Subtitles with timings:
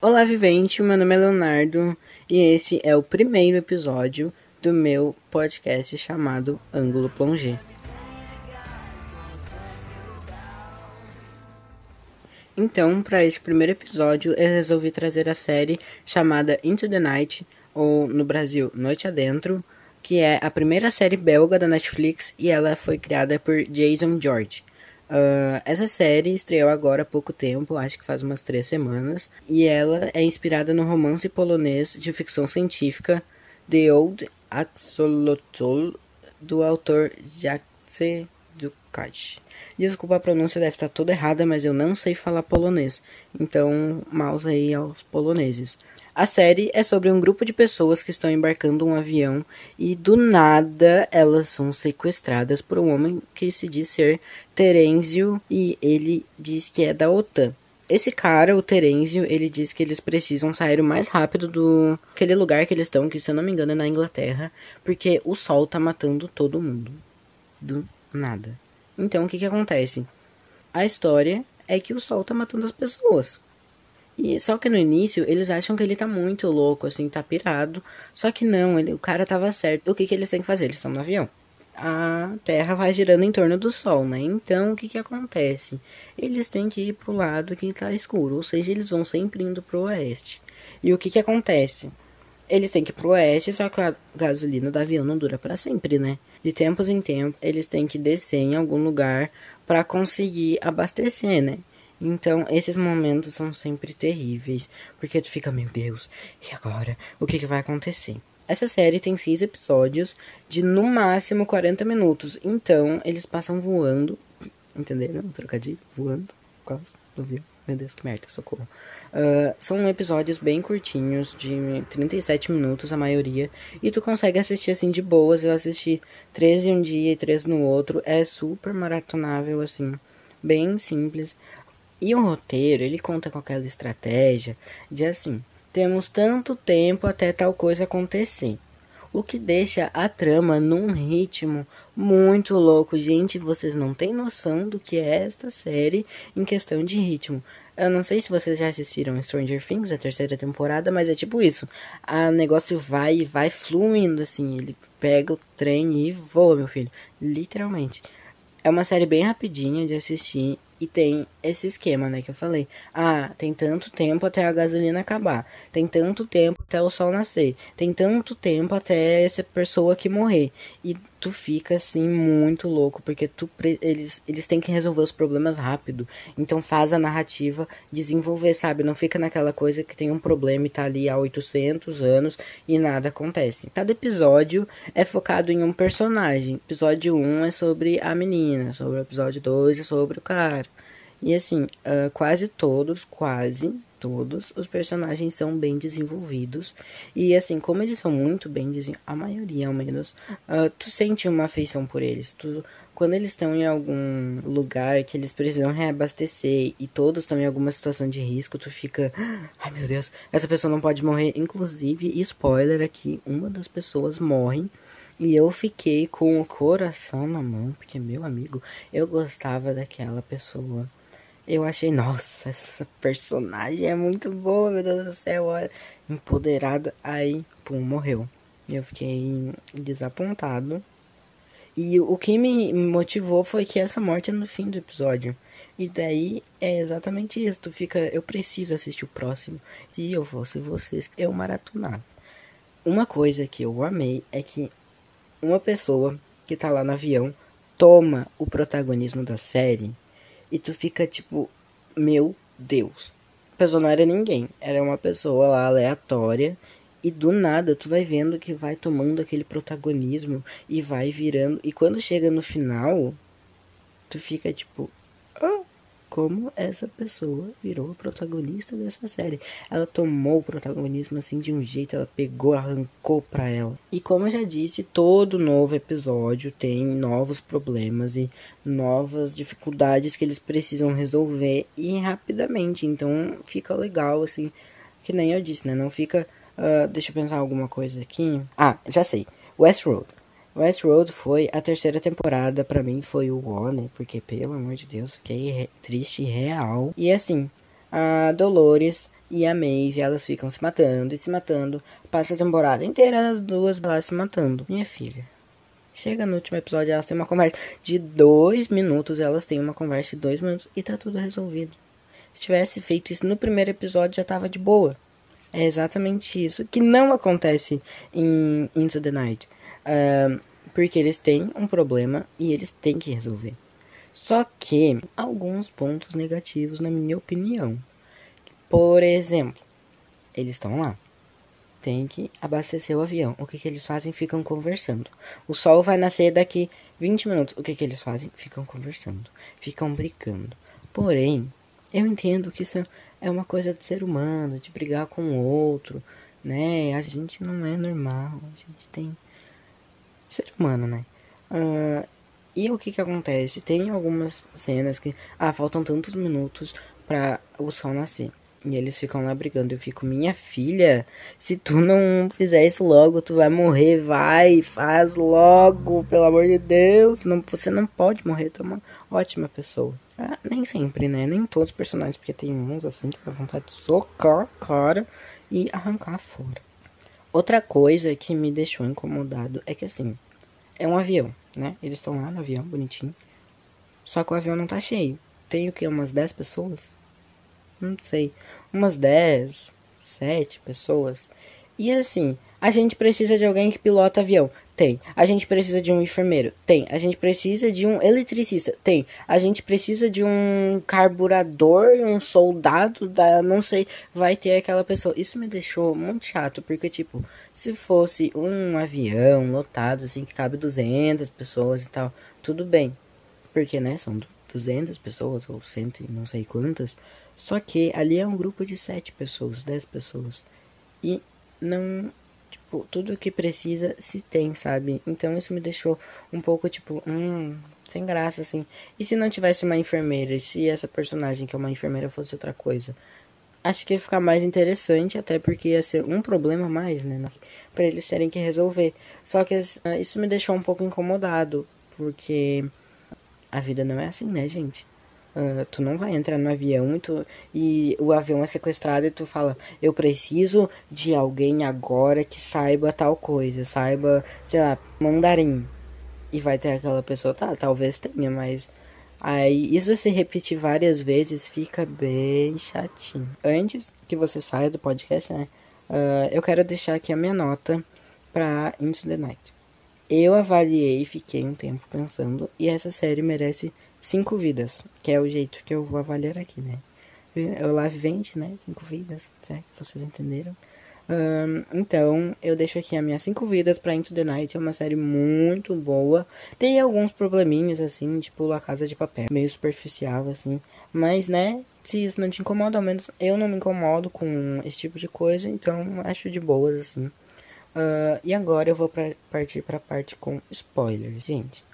[0.00, 0.80] Olá, vivente!
[0.80, 1.96] Meu nome é Leonardo
[2.30, 4.32] e este é o primeiro episódio
[4.62, 7.58] do meu podcast chamado Ângulo Plongé.
[12.56, 17.44] Então, para este primeiro episódio, eu resolvi trazer a série chamada Into the Night,
[17.74, 19.64] ou no Brasil, Noite Adentro,
[20.00, 24.62] que é a primeira série belga da Netflix e ela foi criada por Jason George.
[25.10, 29.64] Uh, essa série estreou agora há pouco tempo, acho que faz umas três semanas, e
[29.64, 33.22] ela é inspirada no romance polonês de ficção científica
[33.70, 35.92] The Old Axolotl,
[36.40, 39.40] do autor Jacek Dukash.
[39.78, 43.02] Desculpa a pronúncia deve estar toda errada, mas eu não sei falar polonês,
[43.38, 45.78] então mouse aí aos poloneses.
[46.14, 49.46] A série é sobre um grupo de pessoas que estão embarcando um avião
[49.78, 54.18] e do nada elas são sequestradas por um homem que se diz ser
[54.52, 57.54] Terenzio e ele diz que é da OTAN.
[57.88, 62.34] Esse cara, o Terenzio, ele diz que eles precisam sair o mais rápido do aquele
[62.34, 64.50] lugar que eles estão, que se eu não me engano é na Inglaterra,
[64.84, 66.90] porque o sol tá matando todo mundo.
[67.60, 68.58] Do nada.
[68.98, 70.04] Então o que que acontece?
[70.74, 73.40] A história é que o sol tá matando as pessoas.
[74.18, 77.82] E só que no início eles acham que ele tá muito louco, assim, tá pirado.
[78.12, 79.92] Só que não, ele, o cara tava certo.
[79.92, 80.64] O que, que eles têm que fazer?
[80.64, 81.28] Eles estão no avião.
[81.76, 84.18] A Terra vai girando em torno do Sol, né?
[84.18, 85.80] Então o que, que acontece?
[86.18, 89.62] Eles têm que ir pro lado que tá escuro, ou seja, eles vão sempre indo
[89.62, 90.42] pro oeste.
[90.82, 91.92] E o que, que acontece?
[92.48, 95.56] Eles têm que ir pro oeste, só que a gasolina do avião não dura para
[95.56, 96.18] sempre, né?
[96.42, 99.30] De tempos em tempos, eles têm que descer em algum lugar
[99.66, 101.58] para conseguir abastecer, né?
[102.00, 104.68] Então, esses momentos são sempre terríveis,
[105.00, 106.08] porque tu fica, meu Deus,
[106.40, 106.96] e agora?
[107.18, 108.16] O que, que vai acontecer?
[108.46, 110.16] Essa série tem seis episódios
[110.48, 114.18] de no máximo 40 minutos, então eles passam voando,
[114.74, 115.22] entenderam?
[115.28, 116.28] Trocadilho, voando,
[116.64, 116.82] quase,
[117.16, 117.42] ouviu?
[117.68, 118.66] Meu Deus, que merda, socorro.
[119.12, 123.50] Uh, são episódios bem curtinhos, de 37 minutos a maioria,
[123.82, 125.44] e tu consegue assistir assim de boas.
[125.44, 126.00] Eu assisti
[126.32, 130.00] 13 um dia e 13 no outro, é super maratonável, assim,
[130.42, 131.36] bem simples.
[132.00, 134.56] E o roteiro, ele conta com aquela estratégia
[134.90, 138.58] de assim, temos tanto tempo até tal coisa acontecer.
[139.12, 141.66] O que deixa a trama num ritmo
[141.98, 142.96] muito louco.
[142.96, 147.42] Gente, vocês não têm noção do que é esta série em questão de ritmo.
[147.76, 151.42] Eu não sei se vocês já assistiram Stranger Things, a terceira temporada, mas é tipo
[151.42, 151.68] isso.
[152.08, 154.56] O negócio vai e vai fluindo, assim.
[154.56, 156.90] Ele pega o trem e voa, meu filho.
[157.20, 158.00] Literalmente.
[158.62, 162.68] É uma série bem rapidinha de assistir e tem esse esquema, né, que eu falei.
[162.94, 165.44] Ah, tem tanto tempo até a gasolina acabar.
[165.72, 167.56] Tem tanto tempo até o sol nascer.
[167.74, 170.52] Tem tanto tempo até essa pessoa aqui morrer.
[170.84, 173.48] E tu fica assim muito louco, porque tu
[173.80, 176.06] eles eles têm que resolver os problemas rápido.
[176.36, 178.84] Então faz a narrativa desenvolver, sabe?
[178.84, 182.78] Não fica naquela coisa que tem um problema e tá ali há 800 anos e
[182.78, 183.70] nada acontece.
[183.74, 186.56] Cada episódio é focado em um personagem.
[186.66, 190.66] Episódio 1 é sobre a menina, sobre o episódio 2 é sobre o cara.
[191.20, 196.74] E assim, uh, quase todos, quase todos os personagens são bem desenvolvidos.
[197.14, 200.14] E assim, como eles são muito bem desenvolvidos, a maioria ao menos,
[200.48, 202.32] uh, tu sente uma afeição por eles.
[202.32, 202.64] Tu,
[202.94, 207.70] quando eles estão em algum lugar que eles precisam reabastecer e todos estão em alguma
[207.70, 209.12] situação de risco, tu fica,
[209.58, 211.32] ai meu Deus, essa pessoa não pode morrer.
[211.36, 214.66] Inclusive, spoiler aqui, uma das pessoas morre.
[215.20, 220.88] E eu fiquei com o coração na mão, porque, meu amigo, eu gostava daquela pessoa.
[221.50, 225.70] Eu achei, nossa, essa personagem é muito boa, meu Deus do céu, olha,
[226.06, 226.94] empoderada.
[227.02, 228.28] Aí, pum, morreu.
[228.68, 230.84] Eu fiquei desapontado.
[231.74, 235.34] E o que me motivou foi que essa morte é no fim do episódio.
[235.78, 237.60] E daí é exatamente isso.
[237.60, 239.58] Tu fica, eu preciso assistir o próximo.
[239.90, 242.04] Se eu fosse vocês, eu maratonava.
[242.84, 244.70] Uma coisa que eu amei é que
[245.40, 247.34] uma pessoa que tá lá no avião
[247.78, 249.94] toma o protagonismo da série
[250.50, 251.48] e tu fica tipo,
[251.96, 253.12] meu Deus.
[253.52, 256.56] A pessoa não era ninguém, era uma pessoa lá aleatória.
[257.02, 261.60] E do nada tu vai vendo que vai tomando aquele protagonismo e vai virando.
[261.62, 263.14] E quando chega no final,
[264.10, 264.90] tu fica tipo,
[266.08, 269.40] como essa pessoa virou a protagonista dessa série.
[269.70, 273.78] Ela tomou o protagonismo assim de um jeito, ela pegou, arrancou pra ela.
[273.92, 278.30] E como eu já disse, todo novo episódio tem novos problemas e
[278.64, 282.86] novas dificuldades que eles precisam resolver e rapidamente.
[282.86, 284.50] Então fica legal assim,
[285.02, 285.74] que nem eu disse, né?
[285.74, 286.26] Não fica.
[286.56, 288.40] Uh, deixa eu pensar alguma coisa aqui.
[288.56, 289.26] Ah, já sei.
[289.58, 290.17] Westworld.
[290.58, 293.40] Westworld foi a terceira temporada, para mim foi o
[293.70, 293.88] né?
[293.94, 296.92] Porque, pelo amor de Deus, fiquei triste e real.
[296.96, 297.48] E assim,
[297.92, 301.82] a Dolores e a Maeve, elas ficam se matando e se matando.
[302.10, 304.66] Passa a temporada inteira as duas lá se matando.
[304.68, 305.24] Minha filha.
[305.94, 309.20] Chega no último episódio, elas têm uma conversa de dois minutos.
[309.20, 311.76] Elas têm uma conversa de dois minutos e tá tudo resolvido.
[312.34, 314.96] Se tivesse feito isso no primeiro episódio, já tava de boa.
[315.52, 317.80] É exatamente isso que não acontece
[318.12, 319.48] em Into the Night.
[320.74, 323.54] Porque eles têm um problema e eles têm que resolver.
[324.12, 327.78] Só que alguns pontos negativos, na minha opinião.
[328.68, 329.62] Por exemplo,
[330.34, 330.96] eles estão lá.
[331.80, 333.36] Tem que abastecer o avião.
[333.38, 334.12] O que, que eles fazem?
[334.12, 335.08] Ficam conversando.
[335.46, 336.68] O sol vai nascer daqui
[336.98, 337.54] 20 minutos.
[337.56, 338.30] O que, que eles fazem?
[338.34, 339.30] Ficam conversando.
[339.60, 340.56] Ficam brigando.
[340.92, 341.50] Porém,
[341.92, 342.84] eu entendo que isso
[343.20, 346.02] é uma coisa de ser humano, de brigar com o outro,
[346.42, 346.94] né?
[346.94, 349.16] A gente não é normal, a gente tem
[350.28, 351.04] ser humano, né?
[351.50, 352.06] Uh,
[352.54, 353.60] e o que que acontece?
[353.60, 356.74] Tem algumas cenas que, ah, faltam tantos minutos
[357.06, 358.32] para o sol nascer.
[358.64, 359.72] E eles ficam lá brigando.
[359.72, 361.06] Eu fico, minha filha,
[361.38, 364.00] se tu não fizer isso logo, tu vai morrer.
[364.00, 367.24] Vai, faz logo, pelo amor de Deus.
[367.24, 369.94] Não, você não pode morrer, tu é uma ótima pessoa.
[370.18, 371.26] Ah, nem sempre, né?
[371.26, 375.06] Nem todos os personagens, porque tem uns assim que dá vontade de socar a cara
[375.50, 376.67] e arrancar fora.
[377.32, 380.16] Outra coisa que me deixou incomodado é que assim,
[380.78, 381.76] é um avião, né?
[381.82, 383.14] Eles estão lá no avião, bonitinho.
[384.04, 385.18] Só que o avião não tá cheio.
[385.48, 385.86] Tem o que?
[385.86, 386.94] Umas 10 pessoas?
[387.80, 388.32] Não sei.
[388.72, 391.28] Umas 10, 7 pessoas.
[391.78, 394.50] E assim, a gente precisa de alguém que pilota avião.
[394.78, 395.00] Tem.
[395.16, 396.52] A gente precisa de um enfermeiro.
[396.64, 396.86] Tem.
[396.88, 398.72] A gente precisa de um eletricista.
[398.84, 399.04] Tem.
[399.26, 405.12] A gente precisa de um carburador, um soldado da, não sei, vai ter aquela pessoa.
[405.16, 410.56] Isso me deixou muito chato, porque tipo, se fosse um avião lotado assim que cabe
[410.56, 412.96] 200 pessoas e tal, tudo bem.
[413.52, 414.20] Porque, né, são
[414.52, 416.96] 200 pessoas ou cento e não sei quantas.
[417.34, 420.44] Só que ali é um grupo de 7 pessoas, 10 pessoas.
[421.02, 421.20] E
[421.60, 422.12] não
[422.50, 425.02] Tipo, tudo que precisa se tem, sabe?
[425.06, 425.98] Então isso me deixou
[426.32, 427.56] um pouco, tipo, hum,
[427.88, 428.66] sem graça, assim.
[428.98, 430.34] E se não tivesse uma enfermeira?
[430.34, 432.94] E se essa personagem que é uma enfermeira fosse outra coisa?
[433.64, 437.20] Acho que ia ficar mais interessante, até porque ia ser um problema mais, né?
[437.74, 438.94] para eles terem que resolver.
[439.24, 441.66] Só que uh, isso me deixou um pouco incomodado,
[441.96, 442.64] porque
[443.50, 444.86] a vida não é assim, né, gente?
[445.36, 449.10] Uh, tu não vai entrar no avião e, tu, e o avião é sequestrado e
[449.10, 455.64] tu fala, eu preciso de alguém agora que saiba tal coisa, saiba, sei lá, mandarim.
[456.32, 458.68] E vai ter aquela pessoa, tá, talvez tenha, mas
[459.20, 463.28] aí isso se repetir várias vezes fica bem chatinho.
[463.44, 465.46] Antes que você saia do podcast, né,
[465.88, 467.84] uh, eu quero deixar aqui a minha nota
[468.32, 469.54] pra Into the Night.
[470.10, 475.28] Eu avaliei, fiquei um tempo pensando, e essa série merece cinco vidas, que é o
[475.28, 476.78] jeito que eu vou avaliar aqui, né?
[477.62, 478.54] O Live 20, né?
[478.58, 479.64] Cinco vidas, certo?
[479.78, 480.56] Vocês entenderam?
[481.08, 484.56] Um, então, eu deixo aqui as minhas cinco vidas pra Into the Night.
[484.56, 486.26] É uma série muito boa.
[486.58, 489.26] Tem alguns probleminhas, assim, tipo La Casa de Papel.
[489.30, 490.60] Meio superficial, assim.
[490.92, 494.78] Mas, né, se isso não te incomoda, ao menos eu não me incomodo com esse
[494.78, 495.48] tipo de coisa.
[495.48, 497.06] Então, acho de boas, assim.
[497.06, 501.67] Uh, e agora eu vou pra, partir pra parte com spoilers, gente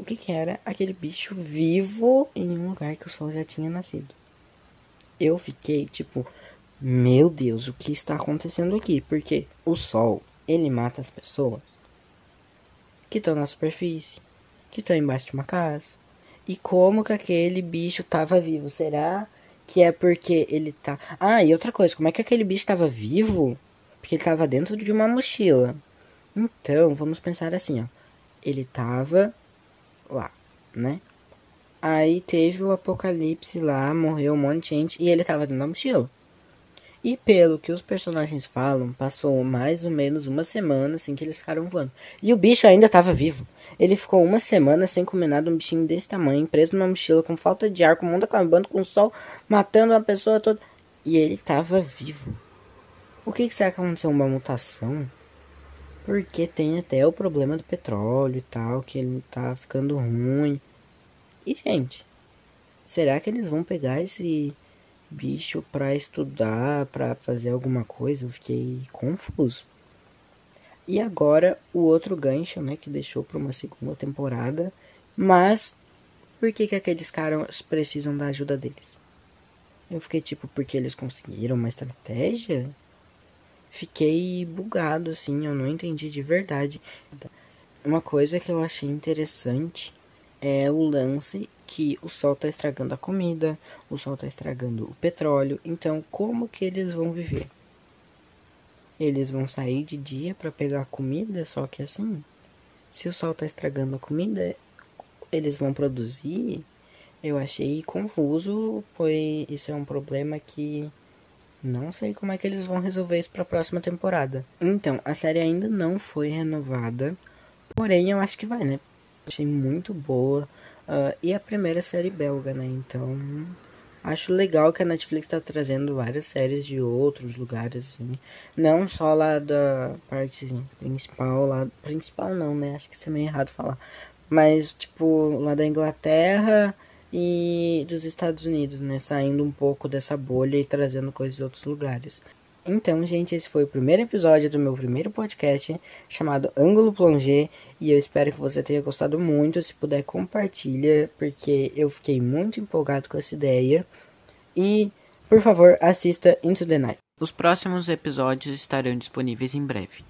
[0.00, 3.68] o que, que era aquele bicho vivo em um lugar que o sol já tinha
[3.68, 4.14] nascido.
[5.20, 6.26] Eu fiquei tipo,
[6.80, 9.02] meu Deus, o que está acontecendo aqui?
[9.02, 11.60] Porque o sol, ele mata as pessoas
[13.10, 14.22] que estão na superfície,
[14.70, 15.90] que estão embaixo de uma casa.
[16.48, 18.70] E como que aquele bicho estava vivo?
[18.70, 19.28] Será
[19.66, 20.98] que é porque ele tá.
[21.20, 23.58] Ah, e outra coisa, como é que aquele bicho estava vivo?
[24.00, 25.76] Porque ele estava dentro de uma mochila.
[26.34, 27.84] Então, vamos pensar assim, ó.
[28.42, 29.34] Ele estava
[30.10, 30.30] lá,
[30.74, 31.00] né?
[31.82, 35.66] Aí teve o apocalipse lá, morreu um monte de gente e ele tava dentro da
[35.66, 36.10] mochila.
[37.02, 41.38] E pelo que os personagens falam, passou mais ou menos uma semana assim que eles
[41.38, 41.90] ficaram voando.
[42.22, 43.46] E o bicho ainda tava vivo.
[43.78, 47.38] Ele ficou uma semana sem comer nada, um bichinho desse tamanho, preso numa mochila, com
[47.38, 49.10] falta de ar, com o mundo acabando, com o sol
[49.48, 50.60] matando uma pessoa toda.
[51.02, 52.36] E ele tava vivo.
[53.24, 54.10] O que, que será que aconteceu?
[54.10, 55.08] Uma mutação?
[56.04, 60.60] Porque tem até o problema do petróleo e tal, que ele tá ficando ruim.
[61.46, 62.04] E, gente,
[62.84, 64.54] será que eles vão pegar esse
[65.10, 68.24] bicho pra estudar, pra fazer alguma coisa?
[68.24, 69.64] Eu fiquei confuso.
[70.88, 74.72] E agora o outro gancho, né, que deixou pra uma segunda temporada.
[75.16, 75.76] Mas,
[76.40, 78.96] por que que aqueles caras precisam da ajuda deles?
[79.90, 82.68] Eu fiquei tipo, porque eles conseguiram uma estratégia?
[83.70, 86.80] Fiquei bugado, assim, eu não entendi de verdade.
[87.84, 89.92] Uma coisa que eu achei interessante
[90.40, 93.58] é o lance que o sol está estragando a comida,
[93.88, 95.60] o sol está estragando o petróleo.
[95.64, 97.46] Então, como que eles vão viver?
[98.98, 102.22] Eles vão sair de dia para pegar comida, só que assim,
[102.92, 104.56] se o sol está estragando a comida,
[105.30, 106.64] eles vão produzir?
[107.22, 110.90] Eu achei confuso, pois isso é um problema que
[111.62, 114.44] não sei como é que eles vão resolver isso para a próxima temporada.
[114.60, 117.16] Então, a série ainda não foi renovada,
[117.74, 118.80] porém eu acho que vai, né?
[119.26, 120.48] Achei muito boa.
[120.88, 122.64] Uh, e a primeira série belga, né?
[122.64, 123.46] Então,
[124.02, 128.12] acho legal que a Netflix está trazendo várias séries de outros lugares, assim.
[128.56, 131.66] Não só lá da parte principal, lá.
[131.82, 132.74] Principal não, né?
[132.74, 133.78] Acho que isso é meio errado falar.
[134.28, 136.74] Mas, tipo, lá da Inglaterra
[137.12, 138.98] e dos Estados Unidos, né?
[138.98, 142.20] Saindo um pouco dessa bolha e trazendo coisas de outros lugares.
[142.64, 147.48] Então, gente, esse foi o primeiro episódio do meu primeiro podcast chamado Ângulo Plongé
[147.80, 149.62] e eu espero que você tenha gostado muito.
[149.62, 153.86] Se puder, compartilha, porque eu fiquei muito empolgado com essa ideia.
[154.54, 154.92] E,
[155.28, 156.98] por favor, assista Into the Night.
[157.18, 160.04] Os próximos episódios estarão disponíveis em breve.